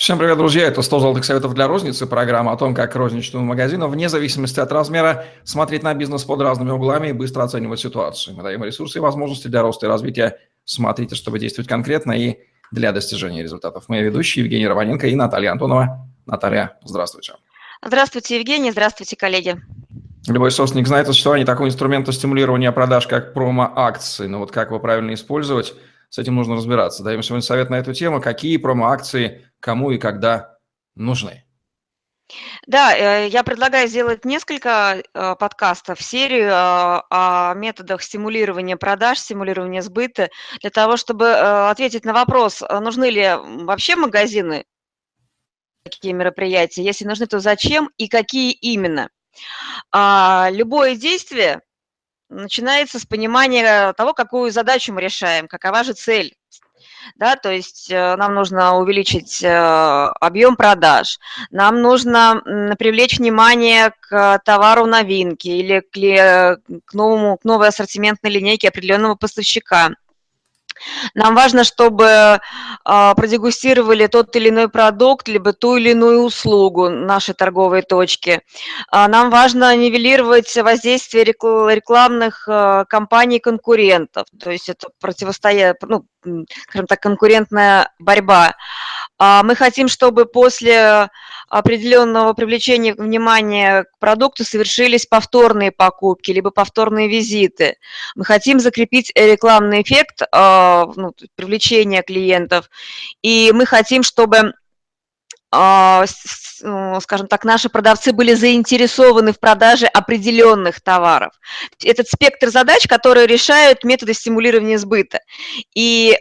Всем 0.00 0.18
привет, 0.18 0.38
друзья! 0.38 0.66
Это 0.66 0.80
100 0.80 0.98
золотых 0.98 1.26
советов 1.26 1.52
для 1.52 1.68
розницы, 1.68 2.06
программа 2.06 2.52
о 2.52 2.56
том, 2.56 2.74
как 2.74 2.96
розничному 2.96 3.44
магазину, 3.44 3.86
вне 3.86 4.08
зависимости 4.08 4.58
от 4.58 4.72
размера, 4.72 5.26
смотреть 5.44 5.82
на 5.82 5.92
бизнес 5.92 6.24
под 6.24 6.40
разными 6.40 6.70
углами 6.70 7.08
и 7.08 7.12
быстро 7.12 7.42
оценивать 7.42 7.80
ситуацию. 7.80 8.34
Мы 8.34 8.42
даем 8.42 8.64
ресурсы 8.64 8.96
и 8.96 9.00
возможности 9.02 9.48
для 9.48 9.60
роста 9.60 9.84
и 9.84 9.88
развития. 9.90 10.38
Смотрите, 10.64 11.16
чтобы 11.16 11.38
действовать 11.38 11.68
конкретно 11.68 12.12
и 12.12 12.38
для 12.72 12.92
достижения 12.92 13.42
результатов. 13.42 13.84
Мы 13.88 14.00
ведущие 14.00 14.42
Евгений 14.42 14.66
Романенко 14.66 15.06
и 15.06 15.14
Наталья 15.14 15.52
Антонова. 15.52 16.08
Наталья, 16.24 16.78
здравствуйте. 16.82 17.34
Здравствуйте, 17.84 18.38
Евгений. 18.38 18.70
Здравствуйте, 18.70 19.16
коллеги. 19.16 19.60
Любой 20.26 20.50
собственник 20.50 20.86
знает 20.86 21.08
о 21.08 21.12
существовании 21.12 21.44
такого 21.44 21.66
инструмента 21.66 22.10
стимулирования 22.12 22.72
продаж, 22.72 23.06
как 23.06 23.34
промо-акции. 23.34 24.28
Но 24.28 24.38
вот 24.38 24.50
как 24.50 24.68
его 24.68 24.80
правильно 24.80 25.12
использовать, 25.12 25.74
с 26.10 26.18
этим 26.18 26.34
нужно 26.34 26.56
разбираться. 26.56 27.02
Даем 27.02 27.22
сегодня 27.22 27.42
совет 27.42 27.70
на 27.70 27.76
эту 27.76 27.94
тему, 27.94 28.20
какие 28.20 28.58
промо-акции 28.58 29.46
кому 29.60 29.90
и 29.90 29.98
когда 29.98 30.58
нужны. 30.94 31.44
Да, 32.66 32.94
э, 32.96 33.28
я 33.28 33.42
предлагаю 33.42 33.88
сделать 33.88 34.24
несколько 34.24 35.02
э, 35.02 35.34
подкастов, 35.36 36.00
серию 36.00 36.48
э, 36.48 37.02
о 37.10 37.54
методах 37.54 38.02
стимулирования 38.02 38.76
продаж, 38.76 39.18
стимулирования 39.18 39.82
сбыта, 39.82 40.30
для 40.60 40.70
того, 40.70 40.96
чтобы 40.96 41.32
ответить 41.32 42.04
на 42.04 42.12
вопрос, 42.12 42.62
нужны 42.70 43.10
ли 43.10 43.34
вообще 43.64 43.96
магазины 43.96 44.64
такие 45.82 46.14
мероприятия, 46.14 46.84
если 46.84 47.04
нужны, 47.04 47.26
то 47.26 47.40
зачем 47.40 47.90
и 47.96 48.06
какие 48.08 48.52
именно. 48.52 49.08
А, 49.90 50.48
любое 50.52 50.94
действие 50.94 51.62
начинается 52.30 52.98
с 52.98 53.04
понимания 53.04 53.92
того, 53.92 54.14
какую 54.14 54.50
задачу 54.50 54.92
мы 54.92 55.02
решаем, 55.02 55.48
какова 55.48 55.84
же 55.84 55.92
цель 55.92 56.34
да, 57.16 57.36
то 57.36 57.50
есть 57.50 57.90
э, 57.90 58.16
нам 58.16 58.34
нужно 58.34 58.76
увеличить 58.76 59.42
э, 59.42 59.48
объем 60.20 60.56
продаж, 60.56 61.18
нам 61.50 61.82
нужно 61.82 62.42
привлечь 62.78 63.18
внимание 63.18 63.92
к 64.00 64.40
товару 64.44 64.86
новинки 64.86 65.48
или 65.48 65.80
к, 65.80 66.60
к, 66.84 66.94
новому, 66.94 67.38
к 67.38 67.44
новой 67.44 67.68
ассортиментной 67.68 68.30
линейке 68.30 68.68
определенного 68.68 69.14
поставщика. 69.14 69.90
Нам 71.14 71.34
важно, 71.34 71.64
чтобы 71.64 72.40
а, 72.84 73.14
продегустировали 73.14 74.06
тот 74.06 74.34
или 74.36 74.48
иной 74.48 74.68
продукт, 74.68 75.28
либо 75.28 75.52
ту 75.52 75.76
или 75.76 75.90
иную 75.90 76.22
услугу 76.22 76.88
нашей 76.88 77.34
торговой 77.34 77.82
точки. 77.82 78.42
А, 78.90 79.08
нам 79.08 79.30
важно 79.30 79.74
нивелировать 79.76 80.54
воздействие 80.56 81.24
рекламных 81.24 82.48
а, 82.48 82.84
кампаний 82.84 83.40
конкурентов, 83.40 84.26
то 84.38 84.50
есть 84.50 84.68
это 84.68 84.88
противостояние, 85.00 85.74
ну, 85.82 86.04
скажем 86.68 86.86
так, 86.86 87.00
конкурентная 87.00 87.92
борьба. 87.98 88.54
Мы 89.18 89.54
хотим, 89.54 89.88
чтобы 89.88 90.24
после 90.24 91.10
определенного 91.50 92.32
привлечения 92.32 92.94
внимания 92.94 93.84
к 93.84 93.98
продукту 93.98 94.44
совершились 94.44 95.04
повторные 95.04 95.72
покупки, 95.72 96.30
либо 96.30 96.50
повторные 96.50 97.08
визиты. 97.08 97.76
Мы 98.14 98.24
хотим 98.24 98.60
закрепить 98.60 99.12
рекламный 99.14 99.82
эффект 99.82 100.22
ну, 100.32 101.12
привлечения 101.34 102.02
клиентов, 102.02 102.70
и 103.22 103.50
мы 103.52 103.66
хотим, 103.66 104.02
чтобы 104.02 104.54
ну, 105.52 107.00
скажем 107.00 107.26
так, 107.26 107.44
наши 107.44 107.68
продавцы 107.68 108.12
были 108.12 108.34
заинтересованы 108.34 109.32
в 109.32 109.40
продаже 109.40 109.86
определенных 109.86 110.80
товаров. 110.80 111.32
Этот 111.82 112.08
спектр 112.08 112.50
задач, 112.50 112.86
которые 112.86 113.26
решают 113.26 113.82
методы 113.82 114.14
стимулирования 114.14 114.78
сбыта. 114.78 115.18
И 115.74 116.16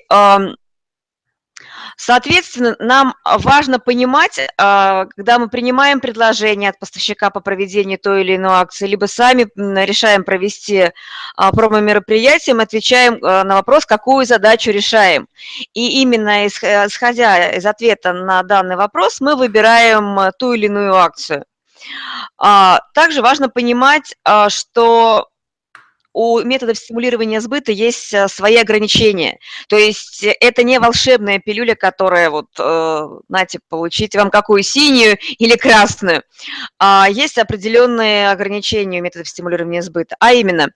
Соответственно, 2.00 2.78
нам 2.80 3.14
важно 3.26 3.78
понимать, 3.78 4.40
а, 4.58 5.08
когда 5.18 5.38
мы 5.38 5.50
принимаем 5.50 6.00
предложение 6.00 6.70
от 6.70 6.80
поставщика 6.80 7.30
по 7.30 7.42
проведению 7.42 8.00
той 8.00 8.22
или 8.22 8.38
иной 8.38 8.54
акции, 8.54 8.88
либо 8.88 9.06
сами 9.06 9.50
решаем 9.58 10.24
провести 10.24 10.94
а, 11.36 11.52
промо-мероприятие, 11.52 12.56
мы 12.56 12.64
отвечаем 12.64 13.20
а, 13.22 13.44
на 13.44 13.56
вопрос, 13.56 13.86
какую 13.86 14.26
задачу 14.26 14.72
решаем. 14.72 15.28
И 15.74 16.02
именно 16.02 16.48
исходя 16.48 17.52
из 17.52 17.66
ответа 17.66 18.14
на 18.14 18.44
данный 18.44 18.78
вопрос, 18.78 19.20
мы 19.20 19.36
выбираем 19.36 20.32
ту 20.40 20.54
или 20.54 20.68
иную 20.68 20.96
акцию. 20.96 21.44
Также 22.38 23.22
важно 23.22 23.50
понимать, 23.50 24.16
что 24.48 25.28
у 26.14 26.42
методов 26.42 26.78
стимулирования 26.78 27.40
сбыта 27.42 27.72
есть 27.72 28.14
э, 28.14 28.28
свои 28.28 28.56
ограничения. 28.58 29.40
То 29.68 29.78
есть 29.78 30.24
э, 30.24 30.36
это 30.40 30.64
не 30.64 30.80
волшебная 30.80 31.40
пилюля, 31.40 31.76
которая 31.76 32.30
вот, 32.30 32.48
э, 32.58 33.08
знаете, 33.30 33.60
получите 33.70 34.18
вам 34.18 34.30
какую 34.30 34.64
синюю 34.64 35.18
или 35.38 35.56
красную. 35.56 36.24
А 36.80 37.08
есть 37.10 37.38
определенные 37.38 38.32
ограничения 38.32 39.00
у 39.00 39.04
методов 39.04 39.30
стимулирования 39.30 39.82
сбыта. 39.82 40.16
А 40.20 40.34
именно, 40.34 40.70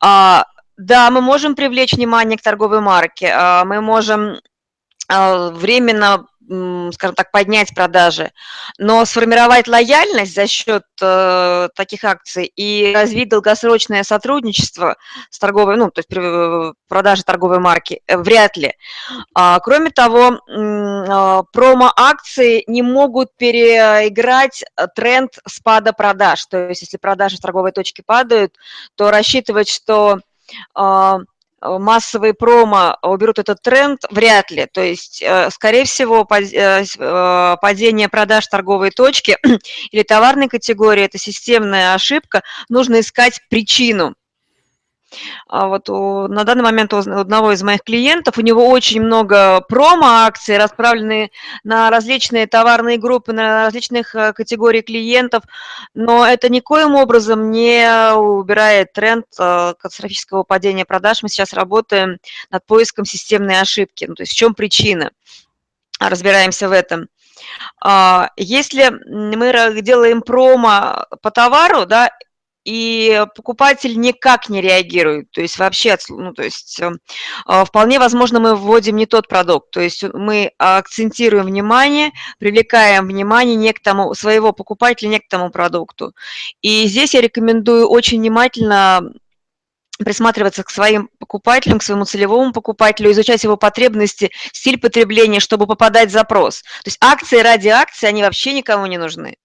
а, 0.00 0.46
да, 0.76 1.10
мы 1.10 1.20
можем 1.20 1.56
привлечь 1.56 1.92
внимание 1.92 2.38
к 2.38 2.42
торговой 2.42 2.80
марке, 2.80 3.32
а, 3.34 3.64
мы 3.64 3.80
можем 3.80 4.40
временно 5.08 6.28
скажем 6.92 7.14
так, 7.14 7.30
поднять 7.30 7.74
продажи, 7.74 8.32
но 8.78 9.04
сформировать 9.04 9.68
лояльность 9.68 10.34
за 10.34 10.46
счет 10.46 10.84
э, 11.00 11.68
таких 11.74 12.04
акций 12.04 12.46
и 12.56 12.92
развить 12.94 13.28
долгосрочное 13.28 14.02
сотрудничество 14.02 14.96
с 15.30 15.38
торговой, 15.38 15.76
ну, 15.76 15.90
то 15.90 16.00
есть 16.00 16.08
э, 16.12 16.72
продажи 16.88 17.22
торговой 17.22 17.60
марки, 17.60 18.02
э, 18.06 18.16
вряд 18.16 18.56
ли. 18.56 18.74
А, 19.34 19.60
кроме 19.60 19.90
того, 19.90 20.32
э, 20.32 21.42
промо-акции 21.52 22.64
не 22.66 22.82
могут 22.82 23.36
переиграть 23.36 24.64
тренд 24.96 25.30
спада 25.46 25.92
продаж, 25.92 26.44
то 26.46 26.68
есть 26.68 26.82
если 26.82 26.96
продажи 26.96 27.36
в 27.36 27.40
торговой 27.40 27.72
точке 27.72 28.02
падают, 28.04 28.56
то 28.96 29.10
рассчитывать, 29.10 29.68
что 29.68 30.20
Э, 30.76 31.18
массовые 31.60 32.34
промо 32.34 32.96
уберут 33.02 33.38
этот 33.38 33.62
тренд, 33.62 34.00
вряд 34.10 34.50
ли. 34.50 34.66
То 34.66 34.82
есть, 34.82 35.22
э, 35.22 35.50
скорее 35.50 35.84
всего, 35.84 36.26
э, 36.30 37.56
падение 37.60 38.08
продаж 38.08 38.46
торговой 38.46 38.90
точки 38.90 39.36
или 39.90 40.02
товарной 40.02 40.48
категории– 40.48 41.04
это 41.04 41.18
системная 41.18 41.94
ошибка. 41.94 42.42
Нужно 42.68 43.00
искать 43.00 43.40
причину. 43.48 44.14
А 45.48 45.68
вот 45.68 45.88
у, 45.88 46.28
на 46.28 46.44
данный 46.44 46.62
момент 46.62 46.92
у 46.92 46.98
одного 46.98 47.52
из 47.52 47.62
моих 47.62 47.82
клиентов, 47.82 48.38
у 48.38 48.42
него 48.42 48.68
очень 48.68 49.00
много 49.02 49.60
промо-акций, 49.62 50.58
расправленные 50.58 51.30
на 51.64 51.90
различные 51.90 52.46
товарные 52.46 52.98
группы, 52.98 53.32
на 53.32 53.64
различных 53.64 54.14
э, 54.14 54.32
категорий 54.32 54.82
клиентов, 54.82 55.42
но 55.94 56.26
это 56.26 56.48
никоим 56.48 56.94
образом 56.94 57.50
не 57.50 58.14
убирает 58.14 58.92
тренд 58.92 59.26
э, 59.38 59.74
катастрофического 59.78 60.44
падения 60.44 60.84
продаж. 60.84 61.22
Мы 61.22 61.28
сейчас 61.28 61.52
работаем 61.52 62.18
над 62.50 62.64
поиском 62.66 63.04
системной 63.04 63.60
ошибки, 63.60 64.04
ну, 64.08 64.14
то 64.14 64.22
есть 64.22 64.32
в 64.32 64.36
чем 64.36 64.54
причина, 64.54 65.10
разбираемся 65.98 66.68
в 66.68 66.72
этом. 66.72 67.08
А, 67.82 68.30
если 68.36 68.90
мы 68.90 69.80
делаем 69.82 70.22
промо 70.22 71.06
по 71.22 71.30
товару, 71.30 71.86
да, 71.86 72.10
и 72.64 73.24
покупатель 73.34 73.98
никак 73.98 74.48
не 74.48 74.60
реагирует, 74.60 75.30
то 75.30 75.40
есть 75.40 75.58
вообще, 75.58 75.96
ну, 76.08 76.32
то 76.34 76.42
есть 76.42 76.78
э, 76.80 76.90
а, 77.46 77.64
вполне 77.64 77.98
возможно 77.98 78.38
мы 78.38 78.54
вводим 78.54 78.96
не 78.96 79.06
тот 79.06 79.28
продукт, 79.28 79.70
то 79.70 79.80
есть 79.80 80.02
мы 80.12 80.52
акцентируем 80.58 81.46
внимание, 81.46 82.10
привлекаем 82.38 83.06
внимание 83.06 83.56
не 83.56 83.72
к 83.72 83.80
тому, 83.80 84.14
своего 84.14 84.52
покупателя 84.52 85.08
не 85.08 85.20
к 85.20 85.28
тому 85.28 85.50
продукту. 85.50 86.14
И 86.60 86.86
здесь 86.86 87.14
я 87.14 87.22
рекомендую 87.22 87.88
очень 87.88 88.18
внимательно 88.18 89.10
присматриваться 90.04 90.62
к 90.62 90.70
своим 90.70 91.10
покупателям, 91.18 91.78
к 91.78 91.82
своему 91.82 92.04
целевому 92.04 92.52
покупателю, 92.52 93.10
изучать 93.12 93.44
его 93.44 93.56
потребности, 93.56 94.30
стиль 94.52 94.78
потребления, 94.78 95.40
чтобы 95.40 95.66
попадать 95.66 96.08
в 96.08 96.12
запрос. 96.12 96.62
То 96.62 96.88
есть 96.88 96.98
акции 97.00 97.38
ради 97.38 97.68
акции, 97.68 98.06
они 98.06 98.22
вообще 98.22 98.52
никому 98.52 98.86
не 98.86 98.98
нужны. 98.98 99.36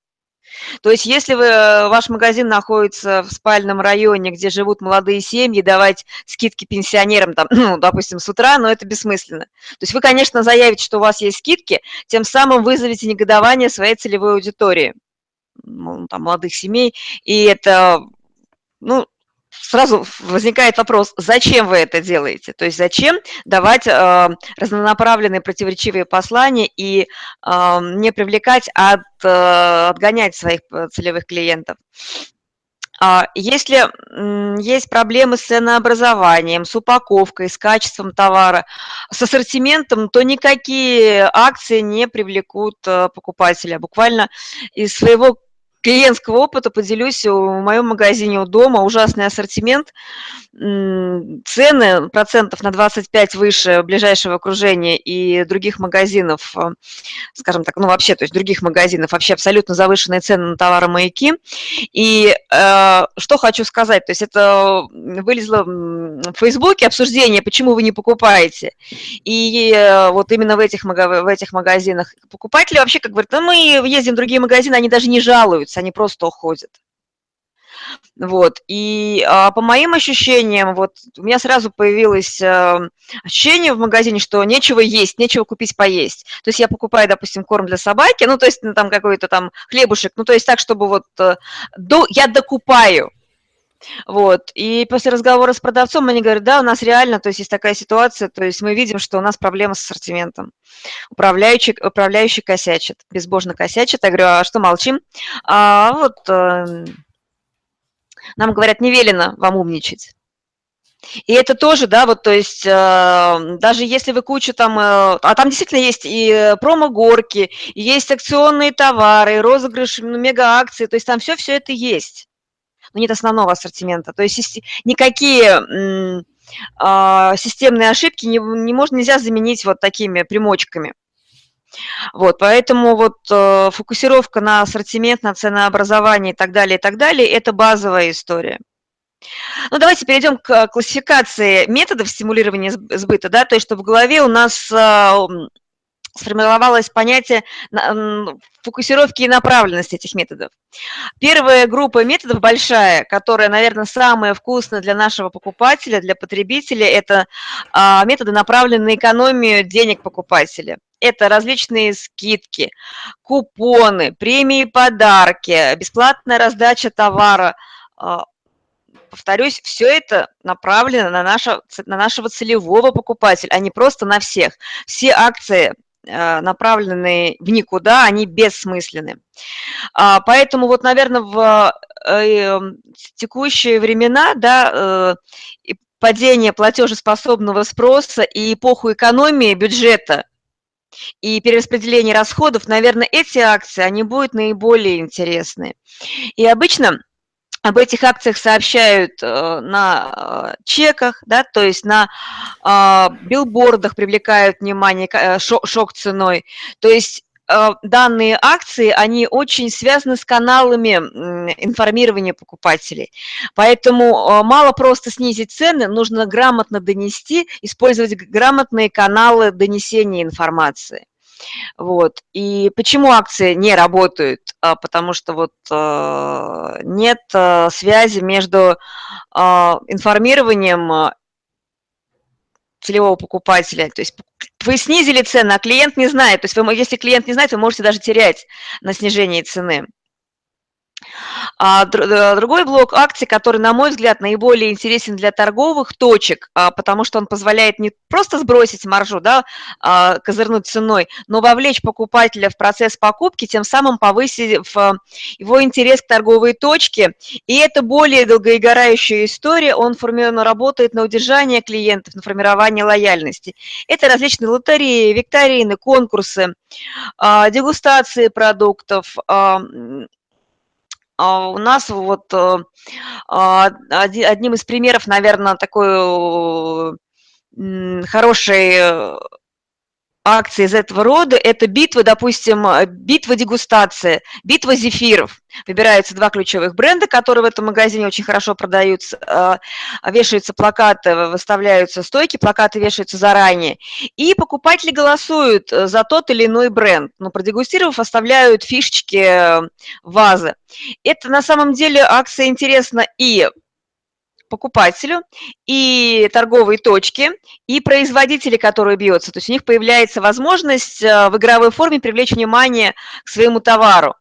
То 0.81 0.92
есть 0.92 1.06
если 1.06 1.34
вы, 1.34 1.46
э, 1.46 1.88
ваш 1.88 2.10
магазин 2.10 2.48
находится 2.48 3.24
в 3.24 3.31
спальном 3.31 3.81
районе, 3.81 4.31
где 4.31 4.50
живут 4.50 4.81
молодые 4.81 5.22
семьи, 5.22 5.62
давать 5.62 6.06
скидки 6.25 6.66
пенсионерам, 6.66 7.34
там, 7.34 7.48
ну, 7.50 7.78
допустим, 7.78 8.19
с 8.19 8.30
утра, 8.30 8.57
но 8.57 8.72
это 8.72 8.86
бессмысленно. 8.86 9.46
То 9.46 9.81
есть 9.81 9.94
вы, 9.94 10.02
конечно, 10.02 10.44
заявите, 10.44 10.84
что 10.84 10.98
у 10.98 11.02
вас 11.02 11.22
есть 11.22 11.38
скидки, 11.38 11.81
тем 12.07 12.24
самым 12.24 12.63
вызовете 12.63 13.07
негодование 13.07 13.69
своей 13.69 13.96
целевой 13.96 14.34
аудитории, 14.34 14.94
ну, 15.63 16.07
там, 16.07 16.24
молодых 16.24 16.54
семей, 16.54 16.94
и 17.24 17.44
это, 17.44 18.02
ну, 18.80 19.07
сразу 19.62 20.06
возникает 20.19 20.78
вопрос, 20.78 21.13
зачем 21.18 21.68
вы 21.68 21.78
это 21.78 22.02
делаете? 22.02 22.54
То 22.54 22.66
есть 22.66 22.78
зачем 22.78 23.18
давать 23.46 23.88
э, 23.88 24.30
разнонаправленные 24.57 25.42
противоречивые 25.42 26.06
послания 26.06 26.68
и 26.68 27.02
э, 27.02 27.80
не 27.81 28.12
привлекать, 28.12 28.69
а 28.75 28.94
от, 28.94 29.02
э, 29.24 29.88
отгонять 29.90 30.36
своих 30.36 30.62
э, 30.72 30.88
целевых 30.90 31.25
клиентов? 31.25 31.78
А 33.02 33.28
если 33.36 33.90
есть 34.62 34.90
проблемы 34.90 35.36
с 35.36 35.42
ценообразованием, 35.42 36.63
с 36.63 36.75
упаковкой, 36.75 37.50
с 37.50 37.57
качеством 37.57 38.13
товара, 38.13 38.66
с 39.12 39.22
ассортиментом, 39.22 40.07
то 40.07 40.22
никакие 40.22 41.30
акции 41.34 41.81
не 41.81 42.07
привлекут 42.07 42.75
э, 42.88 43.10
покупателя. 43.13 43.80
Буквально 43.80 44.30
из 44.74 44.94
своего 44.94 45.38
клиентского 45.86 46.38
опыта 46.38 46.72
поделюсь. 46.72 47.24
В 47.26 47.62
моем 47.62 47.86
магазине 47.86 48.40
у 48.40 48.46
дома 48.46 48.82
ужасный 48.82 49.28
ассортимент. 49.28 49.94
Цены 50.52 52.10
процентов 52.10 52.64
на 52.64 52.72
25 52.72 53.36
выше 53.36 53.84
ближайшего 53.84 54.36
окружения 54.36 54.98
и 54.98 55.44
других 55.44 55.80
магазинов, 55.80 56.56
э, 56.56 56.70
скажем 57.34 57.66
так, 57.66 57.76
ну 57.76 57.88
вообще, 57.88 58.16
то 58.16 58.24
есть 58.24 58.34
других 58.34 58.62
магазинов, 58.62 59.12
вообще 59.12 59.34
абсолютно 59.34 59.76
завышенные 59.76 60.22
цены 60.22 60.46
на 60.46 60.58
товары 60.58 60.88
маяки. 60.88 61.34
И 61.92 62.34
э, 62.34 63.02
что 63.18 63.38
хочу 63.38 63.66
сказать, 63.66 64.06
то 64.06 64.12
есть 64.12 64.22
это 64.22 64.88
вылезло 64.92 65.64
в 65.66 66.34
Фейсбуке 66.38 66.88
обсуждение, 66.88 67.42
почему 67.42 67.76
вы 67.76 67.84
не 67.84 67.92
покупаете. 67.92 68.72
И 69.26 69.74
э, 69.76 70.10
вот 70.12 70.31
именно 70.31 70.56
в 70.56 70.60
этих, 70.60 70.84
в 70.86 71.28
этих 71.28 71.52
магазинах 71.52 72.16
покупатели 72.31 72.80
вообще 72.80 73.00
как 73.00 73.12
говорят, 73.12 73.31
ну 73.34 73.42
мы 73.42 73.56
ездим 73.86 74.14
в 74.14 74.16
другие 74.16 74.40
магазины, 74.40 74.76
они 74.76 74.88
даже 74.88 75.10
не 75.10 75.20
жалуются 75.20 75.75
они 75.77 75.92
просто 75.92 76.27
уходят. 76.27 76.69
Вот. 78.18 78.62
И 78.68 79.25
а, 79.27 79.51
по 79.51 79.62
моим 79.62 79.94
ощущениям, 79.94 80.75
вот 80.75 80.95
у 81.18 81.24
меня 81.24 81.39
сразу 81.39 81.72
появилось 81.72 82.42
а, 82.42 82.80
ощущение 83.24 83.74
в 83.74 83.80
магазине, 83.80 84.19
что 84.19 84.44
нечего 84.44 84.80
есть, 84.80 85.19
нечего 85.19 85.44
купить 85.44 85.75
поесть. 85.75 86.25
То 86.44 86.50
есть 86.50 86.60
я 86.60 86.68
покупаю, 86.68 87.10
допустим, 87.10 87.44
корм 87.44 87.66
для 87.66 87.77
собаки, 87.77 88.24
ну, 88.24 88.38
то 88.38 88.45
есть 88.45 88.63
ну, 88.63 88.74
там 88.74 88.89
какой-то 88.89 89.27
там 89.27 89.51
хлебушек, 89.69 90.13
ну, 90.16 90.24
то 90.24 90.33
есть 90.33 90.45
так, 90.45 90.60
чтобы 90.60 90.88
вот 90.88 91.04
а, 91.19 91.38
до, 91.78 92.06
я 92.10 92.28
докупаю. 92.28 93.12
Вот. 94.07 94.51
И 94.56 94.86
после 94.89 95.12
разговора 95.12 95.54
с 95.54 95.60
продавцом 95.60 96.07
они 96.07 96.22
говорят, 96.22 96.44
да, 96.44 96.60
у 96.60 96.63
нас 96.63 96.81
реально, 96.81 97.19
то 97.19 97.30
есть 97.30 97.39
есть 97.39 97.51
такая 97.51 97.74
ситуация, 97.74 98.30
то 98.30 98.44
есть 98.44 98.62
мы 98.62 98.75
видим, 98.75 99.00
что 99.00 99.18
у 99.18 99.22
нас 99.22 99.38
проблема 99.38 99.74
с 99.74 99.83
ассортиментом. 99.83 100.51
Управляющий, 101.10 101.75
управляющий 101.81 102.42
косячит, 102.42 102.98
безбожно 103.12 103.54
косячит. 103.54 104.04
Я 104.04 104.10
говорю, 104.10 104.25
а 104.25 104.44
что 104.44 104.60
молчим? 104.60 105.00
А 105.44 105.94
вот 105.94 106.30
э, 106.30 106.86
нам 108.38 108.54
говорят, 108.54 108.81
не 108.81 108.92
велено 108.92 109.33
вам 109.38 109.56
умничать. 109.57 110.13
И 111.28 111.33
это 111.33 111.54
тоже, 111.54 111.86
да, 111.86 112.07
вот, 112.07 112.24
то 112.24 112.31
есть, 112.31 112.66
э, 112.66 113.57
даже 113.60 113.86
если 113.86 114.12
вы 114.12 114.24
кучу 114.24 114.54
там, 114.54 114.80
э, 114.80 115.19
а 115.21 115.36
там 115.36 115.50
действительно 115.50 115.80
есть 115.80 116.01
и 116.06 116.56
промо-горки, 116.62 117.51
есть 117.75 118.10
акционные 118.12 118.71
товары, 118.71 119.36
и 119.36 119.39
розыгрыш, 119.39 120.00
ну, 120.00 120.18
мега-акции, 120.18 120.88
то 120.88 120.95
есть 120.95 121.06
там 121.06 121.19
все-все 121.19 121.57
это 121.57 121.71
есть 121.74 122.28
но 122.95 123.01
нет 123.01 123.12
основного 123.12 123.51
ассортимента. 123.51 124.13
То 124.13 124.24
есть 124.24 124.62
никакие 124.86 126.24
а, 126.77 127.36
системные 127.38 127.89
ошибки 127.89 128.25
не, 128.25 128.39
не 128.39 128.74
можно, 128.74 128.95
нельзя 128.95 129.19
заменить 129.19 129.65
вот 129.65 129.80
такими 129.80 130.24
примочками. 130.24 130.94
Вот, 132.13 132.38
поэтому 132.39 132.95
вот 132.95 133.18
э, 133.30 133.69
фокусировка 133.71 134.39
на 134.39 134.62
ассортимент, 134.62 135.24
на 135.24 135.33
ценообразование 135.33 136.31
и 136.31 136.36
так 136.36 136.53
далее, 136.53 136.77
и 136.77 136.81
так 136.81 136.97
далее, 136.97 137.30
это 137.30 137.51
базовая 137.51 138.12
история. 138.12 138.59
Ну, 139.71 139.77
давайте 139.77 140.06
перейдем 140.06 140.38
к 140.38 140.68
классификации 140.68 141.65
методов 141.68 142.09
стимулирования 142.09 142.71
сбыта, 142.71 143.27
да, 143.27 143.44
то 143.44 143.56
есть, 143.56 143.65
что 143.65 143.75
в 143.75 143.81
голове 143.81 144.21
у 144.21 144.30
нас 144.30 144.71
а, 144.71 145.18
сформировалось 146.16 146.90
понятие 146.90 147.44
фокусировки 148.64 149.24
и 149.24 149.28
направленности 149.28 149.96
этих 149.96 150.16
методов. 150.16 150.50
Первая 151.20 151.68
группа 151.68 152.04
методов 152.04 152.40
большая, 152.40 153.04
которая, 153.04 153.50
наверное, 153.50 153.86
самая 153.86 154.34
вкусная 154.34 154.82
для 154.82 154.96
нашего 154.96 155.30
покупателя, 155.30 156.02
для 156.02 156.16
потребителя, 156.16 156.88
это 156.88 157.28
а, 157.72 158.04
методы, 158.06 158.32
направленные 158.32 158.86
на 158.86 158.96
экономию 158.96 159.64
денег 159.64 160.02
покупателя. 160.02 160.78
Это 161.00 161.30
различные 161.30 161.94
скидки, 161.94 162.72
купоны, 163.22 164.14
премии, 164.14 164.66
подарки, 164.66 165.76
бесплатная 165.76 166.40
раздача 166.40 166.90
товара. 166.90 167.56
А, 167.98 168.26
повторюсь, 169.10 169.62
все 169.64 169.86
это 169.86 170.30
направлено 170.44 171.10
на, 171.10 171.24
наше, 171.24 171.62
на 171.86 171.98
нашего 171.98 172.30
целевого 172.30 172.92
покупателя, 172.92 173.52
а 173.52 173.60
не 173.60 173.72
просто 173.72 174.06
на 174.06 174.20
всех. 174.20 174.58
Все 174.86 175.12
акции 175.12 175.74
направленные 176.06 177.36
в 177.40 177.50
никуда, 177.50 178.06
они 178.06 178.25
бессмысленны. 178.25 179.18
А, 179.94 180.22
поэтому 180.22 180.68
вот, 180.68 180.84
наверное, 180.84 181.22
в 181.22 181.74
э, 182.07 182.60
текущие 183.16 183.80
времена, 183.80 184.34
да, 184.36 185.16
э, 185.66 185.74
падение 186.00 186.54
платежеспособного 186.54 187.63
спроса 187.63 188.24
и 188.24 188.54
эпоху 188.54 188.94
экономии 188.94 189.54
бюджета 189.54 190.25
и 191.22 191.42
перераспределения 191.42 192.13
расходов, 192.13 192.68
наверное, 192.68 193.07
эти 193.12 193.40
акции, 193.40 193.81
они 193.81 194.04
будут 194.04 194.34
наиболее 194.34 195.00
интересны. 195.00 195.75
И 196.36 196.46
обычно 196.46 197.00
об 197.66 197.80
этих 197.80 198.04
акциях 198.04 198.38
сообщают 198.38 199.24
э, 199.24 199.60
на 199.60 200.54
э, 200.56 200.62
чеках, 200.66 201.24
да, 201.26 201.44
то 201.44 201.64
есть 201.64 201.84
на 201.84 202.08
э, 202.64 203.16
билбордах 203.24 203.96
привлекают 203.96 204.58
внимание 204.60 205.10
шок 205.40 205.94
ценой. 205.94 206.46
То 206.80 206.90
есть 206.90 207.24
данные 207.48 208.40
акции, 208.42 208.90
они 208.90 209.28
очень 209.30 209.70
связаны 209.70 210.18
с 210.18 210.26
каналами 210.26 210.96
информирования 211.64 212.34
покупателей. 212.34 213.12
Поэтому 213.54 214.42
мало 214.44 214.72
просто 214.72 215.12
снизить 215.12 215.52
цены, 215.52 215.88
нужно 215.88 216.26
грамотно 216.26 216.80
донести, 216.80 217.48
использовать 217.62 218.16
грамотные 218.16 218.90
каналы 218.90 219.52
донесения 219.52 220.24
информации. 220.24 221.06
Вот. 221.78 222.22
И 222.34 222.72
почему 222.76 223.12
акции 223.12 223.54
не 223.54 223.76
работают? 223.76 224.42
А, 224.62 224.76
потому 224.76 225.14
что 225.14 225.34
вот 225.34 225.54
а, 225.70 226.80
нет 226.84 227.20
а, 227.34 227.70
связи 227.70 228.20
между 228.20 228.78
информированием 229.34 231.12
целевого 232.80 233.16
покупателя. 233.16 233.90
То 233.90 234.02
есть 234.02 234.16
вы 234.64 234.78
снизили 234.78 235.22
цены, 235.24 235.52
а 235.52 235.60
клиент 235.60 235.98
не 235.98 236.08
знает. 236.08 236.42
То 236.42 236.46
есть 236.46 236.56
вы, 236.56 236.74
если 236.74 236.96
клиент 236.96 237.28
не 237.28 237.34
знает, 237.34 237.52
вы 237.52 237.58
можете 237.58 237.84
даже 237.84 238.00
терять 238.00 238.46
на 238.81 238.94
снижении 238.94 239.42
цены. 239.42 239.86
А 241.57 241.86
э, 241.86 242.36
другой 242.36 242.65
блок 242.65 242.94
акций, 242.94 243.27
который, 243.27 243.57
на 243.57 243.74
мой 243.74 243.89
взгляд, 243.89 244.19
наиболее 244.21 244.71
интересен 244.71 245.15
для 245.15 245.31
торговых 245.31 245.94
точек, 245.94 246.50
а, 246.53 246.71
потому 246.71 247.03
что 247.03 247.19
он 247.19 247.27
позволяет 247.27 247.80
не 247.80 247.92
просто 248.09 248.39
сбросить 248.39 248.86
маржу, 248.86 249.19
да, 249.19 249.45
а, 249.80 250.19
козырнуть 250.19 250.68
ценой, 250.68 251.07
но 251.27 251.42
вовлечь 251.42 251.81
покупателя 251.81 252.50
в 252.50 252.57
процесс 252.57 252.97
покупки, 252.97 253.45
тем 253.45 253.63
самым 253.63 253.97
повысив 253.97 254.75
его 255.37 255.64
интерес 255.64 256.02
к 256.02 256.07
торговой 256.07 256.54
точке. 256.54 257.14
И 257.47 257.57
это 257.57 257.81
более 257.81 258.25
долгоиграющая 258.25 259.25
история, 259.25 259.75
он 259.75 259.95
работает 260.37 260.94
на 260.94 261.04
удержание 261.04 261.61
клиентов, 261.61 262.16
на 262.16 262.21
формирование 262.21 262.83
лояльности. 262.83 263.56
Это 263.87 264.07
различные 264.07 264.49
лотереи, 264.49 265.14
викторины, 265.14 265.78
конкурсы, 265.78 266.54
дегустации 267.19 268.28
продуктов, 268.28 269.16
у 271.18 271.57
нас 271.57 271.90
вот 271.90 272.34
э, 272.34 272.57
а, 273.28 273.66
одним 273.66 274.54
из 274.54 274.64
примеров, 274.64 275.07
наверное, 275.07 275.56
такой 275.56 276.98
хорошей 278.06 279.18
акции 280.26 280.66
из 280.66 280.74
этого 280.74 281.04
рода– 281.04 281.36
это 281.44 281.68
битва, 281.68 282.04
допустим, 282.04 282.66
битва 282.88 283.36
дегустации, 283.36 284.22
битва 284.44 284.76
зефиров. 284.76 285.40
Выбираются 285.68 286.16
два 286.16 286.30
ключевых 286.30 286.76
бренда, 286.76 287.08
которые 287.08 287.44
в 287.44 287.46
этом 287.46 287.68
магазине 287.68 288.08
очень 288.08 288.26
хорошо 288.26 288.56
продаются. 288.56 289.18
А, 289.26 289.60
вешаются 290.06 290.54
плакаты, 290.54 291.16
выставляются 291.16 292.04
стойки, 292.04 292.36
плакаты 292.38 292.80
вешаются 292.80 293.18
заранее. 293.18 293.78
И 294.18 294.34
покупатели 294.34 294.92
голосуют 294.92 295.72
э, 295.72 295.88
за 295.88 296.04
тот 296.04 296.30
или 296.30 296.46
иной 296.46 296.70
бренд. 296.70 297.12
Но 297.20 297.30
продегустировав, 297.30 298.00
оставляют 298.00 298.64
фишечки 298.64 299.16
э, 299.16 299.62
вазы. 300.04 300.56
Это 301.04 301.30
на 301.30 301.42
самом 301.42 301.74
деле 301.74 302.02
акция 302.02 302.48
интересна 302.48 303.06
и 303.18 303.48
покупателю, 304.49 305.21
и 305.66 306.30
торговые 306.31 306.78
точки, 306.78 307.31
и 307.68 307.80
производители, 307.80 308.57
которые 308.57 308.97
бьются. 308.97 309.31
То 309.31 309.37
есть 309.37 309.49
у 309.49 309.54
них 309.54 309.66
появляется 309.66 310.21
возможность 310.21 311.02
э, 311.04 311.30
в 311.30 311.37
игровой 311.37 311.71
форме 311.71 311.99
привлечь 311.99 312.31
внимание 312.31 312.94
к 313.23 313.30
своему 313.30 313.59
товару 313.59 314.16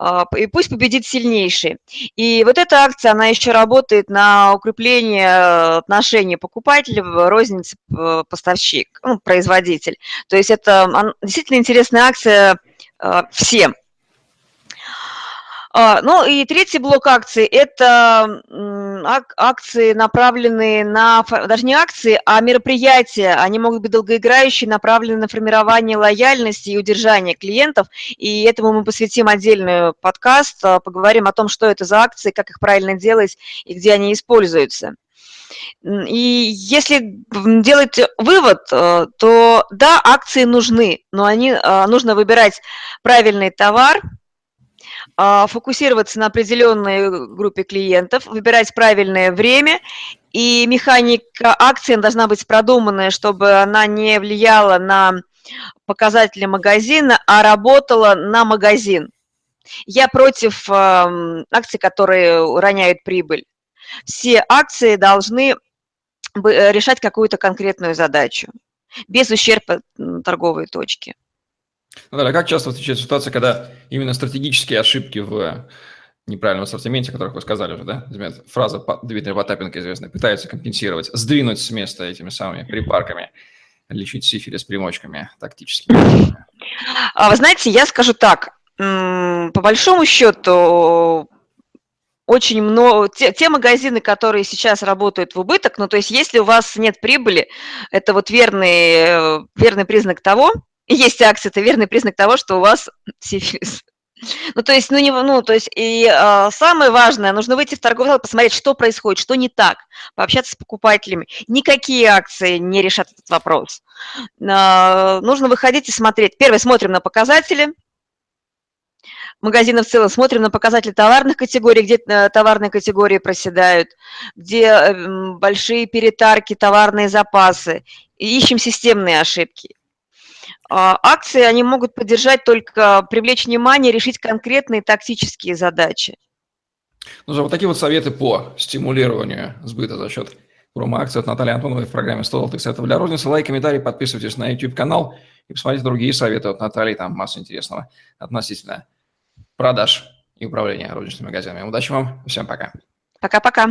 а, 0.00 0.24
и 0.34 0.46
пусть 0.46 0.70
победит 0.70 1.04
сильнейший. 1.06 1.76
И 2.16 2.42
вот 2.44 2.56
эта 2.56 2.84
акция, 2.84 3.12
она 3.12 3.26
еще 3.26 3.52
работает 3.52 4.08
на 4.08 4.54
укрепление 4.54 5.76
отношений 5.76 6.36
покупателя, 6.38 7.02
розницы, 7.28 7.76
э, 7.96 8.24
поставщик, 8.28 8.98
ну, 9.02 9.18
производитель. 9.18 9.98
То 10.28 10.38
есть 10.38 10.50
это 10.50 11.14
действительно 11.22 11.58
интересная 11.58 12.04
акция 12.04 12.58
э, 12.98 13.22
всем. 13.30 13.74
А, 15.72 16.02
ну 16.02 16.26
и 16.26 16.44
третий 16.44 16.78
блок 16.78 17.06
акций– 17.06 17.44
это 17.46 18.42
акции, 19.36 19.92
направленные 19.92 20.84
на, 20.84 21.24
даже 21.46 21.64
не 21.64 21.74
акции, 21.74 22.20
а 22.26 22.40
мероприятия. 22.40 23.34
Они 23.34 23.60
могут 23.60 23.82
быть 23.82 23.92
долгоиграющие, 23.92 24.68
направленные 24.68 25.20
на 25.20 25.28
формирование 25.28 25.96
лояльности 25.96 26.70
и 26.70 26.78
удержание 26.78 27.36
клиентов. 27.36 27.86
И 28.16 28.42
этому 28.42 28.72
мы 28.72 28.82
посвятим 28.82 29.28
отдельный 29.28 29.92
подкаст, 29.92 30.64
а, 30.64 30.80
поговорим 30.80 31.28
о 31.28 31.32
том, 31.32 31.48
что 31.48 31.66
это 31.66 31.84
за 31.84 32.02
акции, 32.02 32.32
как 32.32 32.50
их 32.50 32.58
правильно 32.58 32.94
делать 32.94 33.38
и 33.64 33.74
где 33.74 33.92
они 33.92 34.12
используются. 34.12 34.94
И 35.82 36.50
если 36.52 37.22
делать 37.34 37.98
вывод, 38.18 38.60
э, 38.70 39.06
то 39.18 39.66
да, 39.70 40.00
акции 40.02 40.44
нужны, 40.44 41.00
но 41.10 41.24
они, 41.24 41.56
нужно 41.88 42.14
выбирать 42.14 42.60
правильный 43.02 43.50
товар– 43.50 44.00
а, 44.10 44.19
фокусироваться 45.16 46.18
на 46.18 46.26
определенной 46.26 47.10
группе 47.34 47.62
клиентов, 47.62 48.26
выбирать 48.26 48.74
правильное 48.74 49.32
время, 49.32 49.80
и 50.32 50.66
механика 50.66 51.54
акции 51.58 51.96
должна 51.96 52.26
быть 52.28 52.46
продуманная, 52.46 53.10
чтобы 53.10 53.52
она 53.52 53.86
не 53.86 54.18
влияла 54.20 54.78
на 54.78 55.14
показатели 55.86 56.46
магазина, 56.46 57.20
а 57.26 57.42
работала 57.42 58.14
на 58.14 58.44
магазин. 58.44 59.10
Я 59.86 60.08
против 60.08 60.68
э, 60.68 61.44
акций, 61.50 61.78
которые 61.78 62.58
роняют 62.58 63.02
прибыль. 63.04 63.44
Все 64.04 64.44
акции 64.48 64.96
должны 64.96 65.54
решать 66.34 67.00
какую-то 67.00 67.36
конкретную 67.36 67.94
задачу, 67.94 68.48
без 69.08 69.30
ущерба 69.30 69.80
торговой 70.24 70.66
точки. 70.66 71.16
Наталья, 72.10 72.32
как 72.32 72.48
часто 72.48 72.70
встречается 72.70 73.04
ситуация, 73.04 73.32
когда 73.32 73.70
именно 73.88 74.14
стратегические 74.14 74.80
ошибки 74.80 75.18
в 75.18 75.68
неправильном 76.26 76.64
ассортименте, 76.64 77.10
о 77.10 77.12
которых 77.12 77.34
вы 77.34 77.40
сказали 77.40 77.72
уже, 77.72 77.84
да? 77.84 78.06
Фраза 78.48 78.84
Дмитрия 79.02 79.34
Потапенко 79.34 79.78
известная, 79.80 80.10
пытаются 80.10 80.48
компенсировать, 80.48 81.10
сдвинуть 81.12 81.60
с 81.60 81.70
места 81.70 82.04
этими 82.04 82.30
самыми 82.30 82.62
припарками, 82.64 83.30
лечить 83.88 84.24
сифилис 84.24 84.62
примочками 84.64 85.30
тактическими. 85.40 85.98
А 87.14 87.30
вы 87.30 87.36
знаете, 87.36 87.70
я 87.70 87.86
скажу 87.86 88.12
так, 88.12 88.50
по 88.76 89.50
большому 89.60 90.06
счету, 90.06 91.28
очень 92.26 92.62
много, 92.62 93.08
те, 93.08 93.32
те 93.32 93.48
магазины, 93.48 94.00
которые 94.00 94.44
сейчас 94.44 94.84
работают 94.84 95.34
в 95.34 95.40
убыток, 95.40 95.78
ну, 95.78 95.88
то 95.88 95.96
есть 95.96 96.12
если 96.12 96.38
у 96.38 96.44
вас 96.44 96.76
нет 96.76 97.00
прибыли, 97.00 97.48
это 97.90 98.12
вот 98.12 98.30
верный, 98.30 99.44
верный 99.56 99.84
признак 99.84 100.20
того, 100.20 100.52
есть 100.94 101.22
акции, 101.22 101.48
это 101.48 101.60
верный 101.60 101.86
признак 101.86 102.16
того, 102.16 102.36
что 102.36 102.56
у 102.56 102.60
вас 102.60 102.88
сифилис. 103.20 103.82
Ну, 104.54 104.62
то 104.62 104.72
есть, 104.72 104.90
ну, 104.90 104.98
не, 104.98 105.10
ну, 105.10 105.42
то 105.42 105.54
есть, 105.54 105.70
и 105.74 106.06
э, 106.06 106.50
самое 106.50 106.90
важное, 106.90 107.32
нужно 107.32 107.56
выйти 107.56 107.74
в 107.74 107.80
торговый 107.80 108.10
зал, 108.10 108.18
посмотреть, 108.18 108.52
что 108.52 108.74
происходит, 108.74 109.18
что 109.18 109.34
не 109.34 109.48
так, 109.48 109.78
пообщаться 110.14 110.52
с 110.52 110.56
покупателями. 110.56 111.26
Никакие 111.48 112.08
акции 112.08 112.58
не 112.58 112.82
решат 112.82 113.10
этот 113.12 113.28
вопрос. 113.30 113.82
Э, 114.40 115.20
нужно 115.20 115.48
выходить 115.48 115.88
и 115.88 115.92
смотреть. 115.92 116.36
Первое, 116.36 116.58
смотрим 116.58 116.92
на 116.92 117.00
показатели, 117.00 117.72
магазина 119.40 119.82
в 119.82 119.86
целом, 119.86 120.08
смотрим 120.08 120.42
на 120.42 120.50
показатели 120.50 120.92
товарных 120.92 121.36
категорий, 121.36 121.82
где 121.82 121.96
э, 121.96 122.28
товарные 122.28 122.70
категории 122.70 123.18
проседают, 123.18 123.88
где 124.36 124.64
э, 124.64 125.32
большие 125.38 125.86
перетарки, 125.86 126.54
товарные 126.54 127.08
запасы, 127.08 127.84
и 128.16 128.36
ищем 128.36 128.58
системные 128.58 129.20
ошибки. 129.20 129.76
А, 130.70 130.98
акции, 131.02 131.42
они 131.42 131.64
могут 131.64 131.94
поддержать 131.94 132.44
только 132.44 133.06
привлечь 133.10 133.46
внимание, 133.46 133.92
решить 133.92 134.18
конкретные 134.18 134.82
тактические 134.82 135.56
задачи. 135.56 136.16
Ну, 137.26 137.34
же, 137.34 137.42
вот 137.42 137.50
такие 137.50 137.66
вот 137.66 137.76
советы 137.76 138.12
по 138.12 138.54
стимулированию 138.56 139.54
сбыта 139.64 139.96
за 139.96 140.08
счет 140.08 140.36
промо-акций 140.72 141.20
от 141.20 141.26
Натальи 141.26 141.52
Антоновой 141.52 141.86
в 141.86 141.90
программе 141.90 142.22
100 142.22 142.38
золотых 142.38 142.60
советов 142.60 142.84
для 142.84 142.98
розницы. 142.98 143.28
Лайк, 143.28 143.46
комментарий, 143.46 143.80
подписывайтесь 143.80 144.36
на 144.36 144.48
YouTube-канал 144.48 145.16
и 145.48 145.52
посмотрите 145.52 145.82
другие 145.82 146.12
советы 146.12 146.48
от 146.48 146.60
Натальи, 146.60 146.94
там 146.94 147.12
масса 147.12 147.40
интересного 147.40 147.90
относительно 148.18 148.86
продаж 149.56 150.08
и 150.36 150.46
управления 150.46 150.92
розничными 150.92 151.30
магазинами. 151.30 151.66
Удачи 151.66 151.90
вам, 151.90 152.22
всем 152.26 152.46
пока. 152.46 152.72
Пока-пока. 153.20 153.70